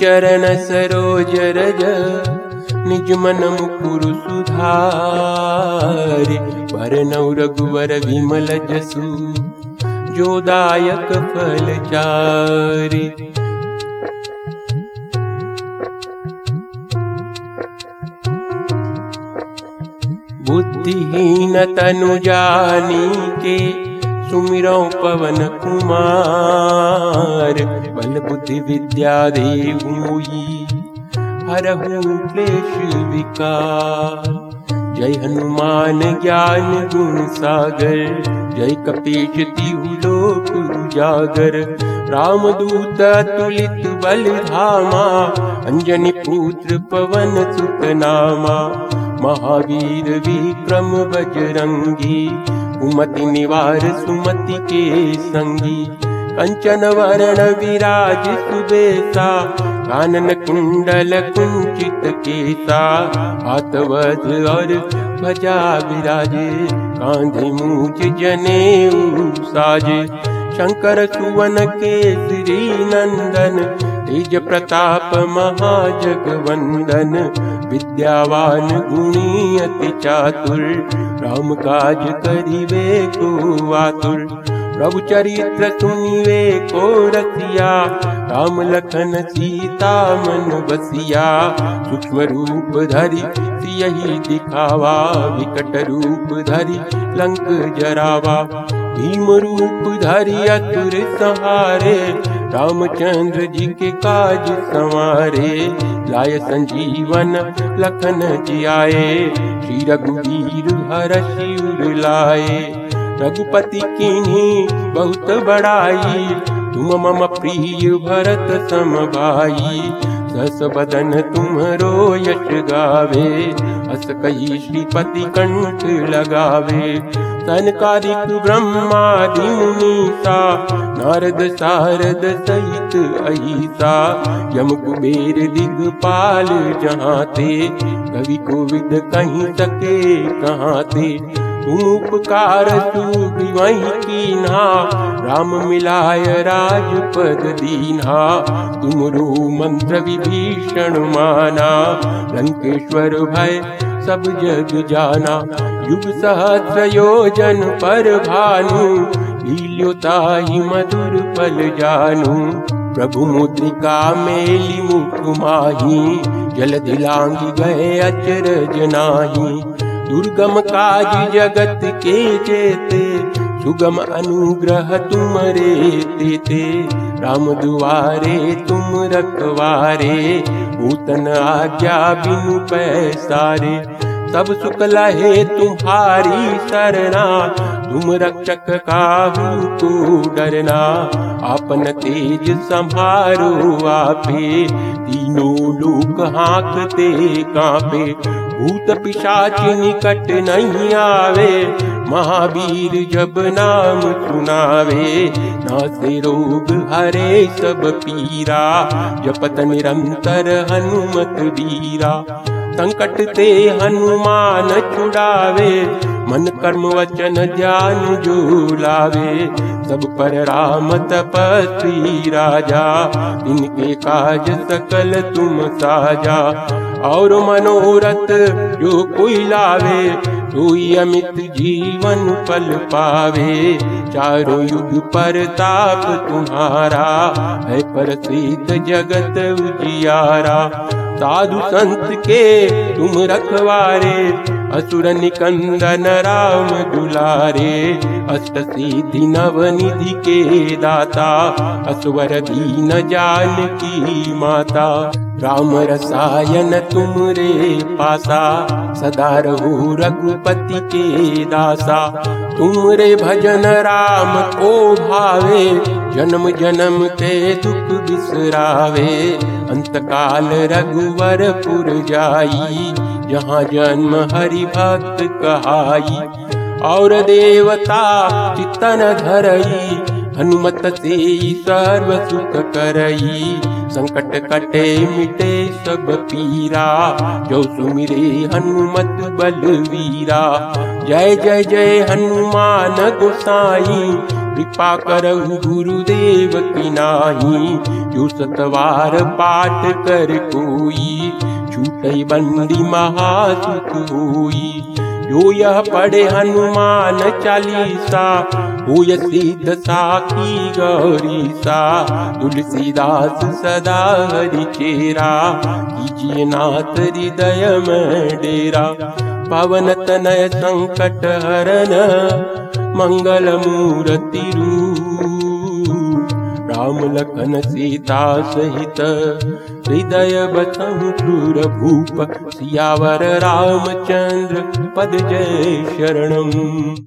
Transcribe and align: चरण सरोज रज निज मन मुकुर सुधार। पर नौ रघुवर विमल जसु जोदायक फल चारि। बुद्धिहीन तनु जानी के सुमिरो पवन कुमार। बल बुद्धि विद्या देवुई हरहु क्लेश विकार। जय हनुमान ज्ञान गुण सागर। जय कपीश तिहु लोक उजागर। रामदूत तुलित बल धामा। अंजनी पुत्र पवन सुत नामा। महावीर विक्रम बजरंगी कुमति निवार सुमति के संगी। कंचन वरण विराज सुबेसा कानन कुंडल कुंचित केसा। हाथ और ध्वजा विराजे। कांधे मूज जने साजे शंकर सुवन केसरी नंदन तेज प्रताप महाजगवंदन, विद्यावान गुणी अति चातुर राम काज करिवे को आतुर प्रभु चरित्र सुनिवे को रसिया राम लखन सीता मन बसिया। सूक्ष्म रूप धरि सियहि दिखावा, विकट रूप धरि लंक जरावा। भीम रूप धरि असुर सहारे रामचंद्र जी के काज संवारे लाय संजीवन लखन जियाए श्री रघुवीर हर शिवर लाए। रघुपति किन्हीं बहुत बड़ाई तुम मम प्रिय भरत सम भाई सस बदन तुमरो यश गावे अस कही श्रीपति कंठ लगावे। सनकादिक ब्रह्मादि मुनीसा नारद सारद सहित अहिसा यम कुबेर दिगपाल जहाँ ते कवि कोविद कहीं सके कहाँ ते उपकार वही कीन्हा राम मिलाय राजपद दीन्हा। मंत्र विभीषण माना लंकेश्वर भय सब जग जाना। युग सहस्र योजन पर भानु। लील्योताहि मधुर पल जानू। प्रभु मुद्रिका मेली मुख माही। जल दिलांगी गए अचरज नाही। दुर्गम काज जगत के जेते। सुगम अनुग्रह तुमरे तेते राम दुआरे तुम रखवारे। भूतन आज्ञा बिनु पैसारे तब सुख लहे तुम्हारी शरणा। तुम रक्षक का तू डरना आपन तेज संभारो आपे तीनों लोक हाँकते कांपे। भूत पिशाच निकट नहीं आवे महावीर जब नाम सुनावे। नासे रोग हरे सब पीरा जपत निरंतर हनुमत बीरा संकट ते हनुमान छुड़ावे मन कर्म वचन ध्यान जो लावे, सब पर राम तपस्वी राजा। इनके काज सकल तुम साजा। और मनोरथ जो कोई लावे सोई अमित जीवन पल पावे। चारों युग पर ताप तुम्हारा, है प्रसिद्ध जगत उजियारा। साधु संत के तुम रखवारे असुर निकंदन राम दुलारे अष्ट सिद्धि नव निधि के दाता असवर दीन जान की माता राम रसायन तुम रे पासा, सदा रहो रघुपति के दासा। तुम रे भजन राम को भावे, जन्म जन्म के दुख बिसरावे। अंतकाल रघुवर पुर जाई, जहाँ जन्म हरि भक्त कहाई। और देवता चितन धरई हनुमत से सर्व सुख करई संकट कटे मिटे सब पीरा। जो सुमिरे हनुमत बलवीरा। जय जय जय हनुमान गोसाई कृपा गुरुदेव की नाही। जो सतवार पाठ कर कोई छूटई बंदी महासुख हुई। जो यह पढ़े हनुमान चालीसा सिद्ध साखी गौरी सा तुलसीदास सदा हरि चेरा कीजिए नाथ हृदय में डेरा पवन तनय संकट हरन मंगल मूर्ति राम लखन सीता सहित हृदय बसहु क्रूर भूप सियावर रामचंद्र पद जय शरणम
चरण 0.00 0.44
सरोज 0.56 1.32
रज 1.56 1.82
निज 2.86 3.12
मन 3.12 3.40
मुकुर 3.52 4.02
सुधार। 4.22 4.76
पर 6.72 6.92
नौ 7.04 7.32
रघुवर 7.32 7.92
विमल 8.06 8.46
जसु 8.70 9.06
जोदायक 10.14 11.08
फल 11.32 11.66
चारि। 11.86 13.06
बुद्धिहीन 20.42 21.54
तनु 21.74 22.18
जानी 22.18 23.06
के 23.42 23.58
सुमिरो 24.30 24.90
पवन 24.94 25.48
कुमार। 25.62 27.52
बल 27.64 28.28
बुद्धि 28.28 28.60
विद्या 28.60 29.30
देवुई 29.30 30.66
हरहु 31.50 32.18
क्लेश 32.28 32.94
विकार। 32.94 34.46
जय 34.72 35.12
हनुमान 35.12 36.00
ज्ञान 36.00 36.90
गुण 36.94 37.26
सागर। 37.26 38.22
जय 38.56 38.74
कपीश 38.74 39.46
तिहु 39.46 39.84
लोक 39.84 40.50
उजागर। 40.50 41.76
रामदूत 42.10 43.00
तुलित 43.00 43.86
बल 43.86 44.24
धामा। 44.38 45.24
अंजनी 45.66 46.10
पुत्र 46.10 46.78
पवन 46.78 47.52
सुत 47.52 47.80
नामा। 47.82 48.86
महावीर 49.22 50.04
विक्रम 50.04 50.90
बजरंगी 50.90 52.44
कुमति 52.86 53.24
निवार 53.26 53.78
सुमति 54.00 54.58
के 54.62 55.14
संगी। 55.14 55.84
कंचन 56.36 56.84
वरण 56.88 57.40
विराज 57.60 58.26
सुबेसा 58.40 59.26
कानन 59.58 60.28
कुंडल 60.42 61.10
कुंचित 61.30 62.02
केसा। 62.18 62.78
हाथ 63.42 63.74
और 63.80 64.66
ध्वजा 65.16 65.56
विराजे। 65.88 66.48
कांधे 66.72 67.50
मूज 67.52 68.02
जने 68.20 68.62
साजे 69.42 70.00
शंकर 70.56 71.04
सुवन 71.06 71.56
केसरी 71.74 72.60
नंदन 72.84 73.58
तेज 74.06 74.34
प्रताप 74.36 75.10
महाजगवंदन, 75.28 77.14
विद्यावान 77.68 78.68
गुणी 78.90 79.58
अति 79.58 79.88
चातुर 80.02 80.60
राम 81.22 81.54
काज 81.54 82.04
करिवे 82.26 83.06
को 83.16 83.72
आतुर 83.74 84.26
प्रभु 84.76 85.00
चरित्र 85.00 85.68
सुनिवे 85.70 86.68
को 86.72 87.08
रसिया 87.08 87.70
राम 88.30 88.60
लखन 88.62 89.12
सीता 89.28 89.92
मन 90.16 90.66
बसिया। 90.70 91.24
सूक्ष्म 91.90 92.20
रूप 92.20 92.78
धरि 92.92 93.22
सियहि 93.36 94.18
दिखावा, 94.18 94.94
विकट 95.36 95.76
रूप 95.88 96.38
धरि 96.48 96.78
लंक 97.20 97.76
जरावा। 97.78 98.42
भीम 98.96 99.30
रूप 99.30 100.00
धरि 100.02 100.46
असुर 100.48 100.94
सहारे 101.18 101.98
रामचंद्र 102.56 103.46
जी 103.46 103.66
के 103.78 103.90
काज 104.02 104.46
संवारे 104.68 105.56
लाय 106.10 106.38
संजीवन 106.38 107.34
लखन 107.80 108.20
जियाए 108.44 109.10
श्री 109.64 109.84
रघुवीर 109.88 110.68
हर 110.90 111.12
शिवर 111.26 111.94
लाए। 111.96 112.60
रघुपति 113.20 113.80
किन्हीं 113.98 114.66
बहुत 114.94 115.30
बड़ाई 115.46 116.24
तुम 116.72 116.88
मम 117.02 117.26
प्रिय 117.34 117.90
भरत 118.06 118.48
सम 118.70 118.94
भाई 119.16 119.92
सस 120.32 120.62
बदन 120.76 121.20
तुमरो 121.34 122.14
यश 122.16 122.48
गावे 122.72 123.30
अस 123.96 124.06
कही 124.22 124.58
श्रीपति 124.58 125.24
कंठ 125.36 125.84
लगावे। 126.10 126.94
सनकादिक 127.46 128.32
ब्रह्मादि 128.42 129.48
मुनीसा 129.50 130.38
नारद 130.98 131.40
सारद 131.52 132.24
सहित 132.48 132.96
अहिसा 133.22 133.94
यम 134.56 134.74
कुबेर 134.84 135.40
दिगपाल 135.54 136.48
जहाँ 136.82 137.24
ते 137.32 137.68
कवि 137.68 138.36
कोविद 138.48 139.00
कहीं 139.14 139.52
सके 139.54 139.98
कहाँ 140.40 140.82
ते 140.84 141.10
उपकार 141.66 142.68
वही 143.54 143.90
कीन्हा 144.02 144.66
राम 145.24 145.54
मिलाय 145.68 146.24
राजपद 146.42 147.42
दीन्हा। 147.60 148.26
मंत्र 149.58 150.00
विभीषण 150.00 150.98
माना 151.06 151.70
लंकेश्वर 152.34 153.14
भय 153.26 153.58
सब 154.06 154.22
जग 154.22 154.86
जाना। 154.90 155.34
युग 155.90 156.00
सहस्र 156.00 156.90
योजन 156.94 157.62
पर 157.82 158.18
भानु। 158.18 159.06
लील्योताहि 159.48 160.60
मधुर 160.60 161.34
पल 161.38 161.76
जानू। 161.80 162.52
प्रभु 162.94 163.26
मुद्रिका 163.26 164.14
मेली 164.14 164.82
मुख 164.82 165.38
माही। 165.38 166.22
जल 166.56 166.78
दिलांगी 166.78 167.62
गए 167.62 167.98
अचरज 167.98 168.94
नाही। 168.94 169.62
दुर्गम 170.10 170.60
काज 170.60 171.32
जगत 171.32 171.80
के 171.84 172.38
जेते। 172.44 173.18
सुगम 173.62 173.96
अनुग्रह 173.96 174.96
तुमरे 174.98 175.90
तेते 176.18 176.88
राम 177.22 177.54
दुआरे 177.54 178.64
तुम 178.68 178.82
रखवारे। 178.94 180.44
भूतन 180.76 181.28
आज्ञा 181.36 181.98
बिनु 182.22 182.58
पैसारे 182.70 183.76
तब 184.32 184.52
सुख 184.62 184.82
लहे 184.82 185.32
तुम्हारी 185.44 186.58
शरणा। 186.68 187.26
तुम 187.86 188.12
रक्षक 188.22 188.66
का 188.88 189.04
तू 189.80 189.90
डरना 190.36 190.80
आपन 191.44 191.84
तेज 191.94 192.50
संभारो 192.68 193.74
आपे 193.86 194.66
तीनों 194.66 195.74
लोक 195.76 196.20
हाँकते 196.36 197.10
कांपे। 197.52 198.04
भूत 198.56 198.96
पिशाच 199.04 199.60
निकट 199.78 200.30
नहीं 200.40 200.94
आवे 200.94 201.52
महावीर 202.10 202.92
जब 203.12 203.34
नाम 203.58 204.00
सुनावे। 204.00 205.32
नासे 205.64 206.18
रोग 206.20 206.70
हरे 206.92 207.44
सब 207.58 207.82
पीरा 208.04 208.64
जपत 209.24 209.60
निरंतर 209.60 210.48
हनुमत 210.70 211.40
बीरा 211.52 212.12
संकट 212.76 213.20
ते 213.36 213.48
हनुमान 213.80 214.68
छुड़ावे 214.90 215.72
मन 216.28 216.46
कर्म 216.62 216.86
वचन 216.86 217.34
ध्यान 217.56 218.16
जो 218.16 218.74
लावे, 218.74 219.46
सब 219.88 220.16
पर 220.18 220.44
राम 220.44 220.98
तपस्वी 220.98 222.30
राजा। 222.30 223.10
इनके 223.46 223.94
काज 223.94 224.50
सकल 224.50 225.20
तुम 225.36 225.60
साजा। 225.78 226.68
और 226.96 227.32
मनोरथ 227.34 228.26
जो 228.80 229.02
कोई 229.04 229.44
लावे 229.44 230.10
सोई 230.50 230.96
अमित 230.96 231.30
जीवन 231.34 232.46
पल 232.48 232.76
पावे। 232.92 233.78
चारों 234.12 234.62
युग 234.62 235.12
पर 235.12 235.44
ताप 235.46 236.28
तुम्हारा, 236.28 237.06
है 237.68 237.94
प्रसिद्ध 237.94 238.84
जगत 238.86 239.60
उजियारा। 239.60 240.88
साधु 241.16 241.60
संत 241.76 242.08
के 242.18 242.66
तुम 242.94 243.22
रखवारे 243.22 244.55
असुर 244.74 245.06
निकंदन 245.12 246.06
राम 246.26 246.68
दुलारे 246.92 247.76
अष्ट 248.34 248.58
सिद्धि 248.58 249.26
नव 249.26 249.62
निधि 249.76 250.14
के 250.26 250.76
दाता 250.76 251.28
असवर 251.90 252.40
दीन 252.50 252.90
जान 253.08 253.56
की 253.82 254.32
माता 254.40 254.88
राम 255.42 255.76
रसायन 255.76 256.78
तुम 256.78 257.14
रे 257.18 257.80
पासा, 257.84 258.66
सदा 258.94 259.38
रहो 259.38 259.94
रघुपति 259.94 260.80
के 260.80 261.44
दासा। 261.44 262.08
तुम 262.58 262.90
रे 262.90 263.16
भजन 263.16 263.62
राम 263.66 264.60
को 264.60 264.94
भावे, 264.94 265.82
जन्म 266.14 266.50
जन्म 266.50 267.08
के 267.08 267.54
दुख 267.54 268.00
बिसरावे। 268.00 269.38
अंतकाल 269.70 270.48
रघुवर 270.52 271.52
पुर 271.52 272.04
जाई, 272.08 272.94
जहाँ 273.28 273.62
जन्म 273.62 274.36
हरि 274.36 274.64
भक्त 274.64 275.16
कहाई। 275.44 276.28
और 276.82 277.14
देवता 277.14 278.28
चितन 278.54 278.96
धरई 278.96 280.15
हनुमत 280.38 280.82
से 280.86 281.52
सर्व 281.54 282.28
सुख 282.30 282.72
करई 282.72 283.60
संकट 283.90 284.52
कटे 284.52 285.06
मिटे 285.06 285.66
सब 285.66 286.06
पीरा। 286.10 286.88
जो 287.50 287.62
सुमिरे 287.62 288.48
हनुमत 288.54 289.30
बलवीरा। 289.30 290.72
जय 291.08 291.36
जय 291.36 291.62
जय 291.62 292.06
हनुमान 292.10 293.10
गोसाई 293.20 294.12
कृपा 294.56 294.96
गुरुदेव 295.66 296.50
की 296.56 296.90
नाही। 296.90 297.78
जो 298.10 298.28
सतवार 298.28 299.24
पाठ 299.24 299.96
कर 299.96 300.50
कोई 300.54 301.32
छूटई 301.72 302.24
बंदी 302.24 302.82
महासुख 302.82 304.12
हुई। 304.12 304.94
जो 304.98 305.52
यह 305.52 305.80
पढ़े 305.80 306.22
हनुमान 306.22 307.18
चालीसा 307.44 308.44
सिद्ध 308.88 309.74
साखी 309.74 310.68
गौरी 310.76 311.38
सा 311.62 311.78
तुलसीदास 312.40 313.40
सदा 313.62 313.96
हरि 314.32 314.64
चेरा 314.74 315.30
कीजिए 315.64 316.44
नाथ 316.50 316.98
हृदय 316.98 317.66
में 317.86 318.36
डेरा 318.42 318.84
पवन 319.50 319.92
तनय 320.04 320.48
संकट 320.54 321.26
हरन 321.44 321.94
मंगल 322.98 323.50
मूर्ति 323.64 324.44
राम 326.70 326.98
लखन 327.12 327.60
सीता 327.66 328.20
सहित 328.52 329.00
हृदय 329.88 330.46
बसहु 330.54 331.10
क्रूर 331.20 331.60
भूप 331.80 332.24
सियावर 332.54 333.26
रामचंद्र 333.46 334.64
पद 334.96 335.18
जय 335.28 335.84
शरणम 335.90 337.06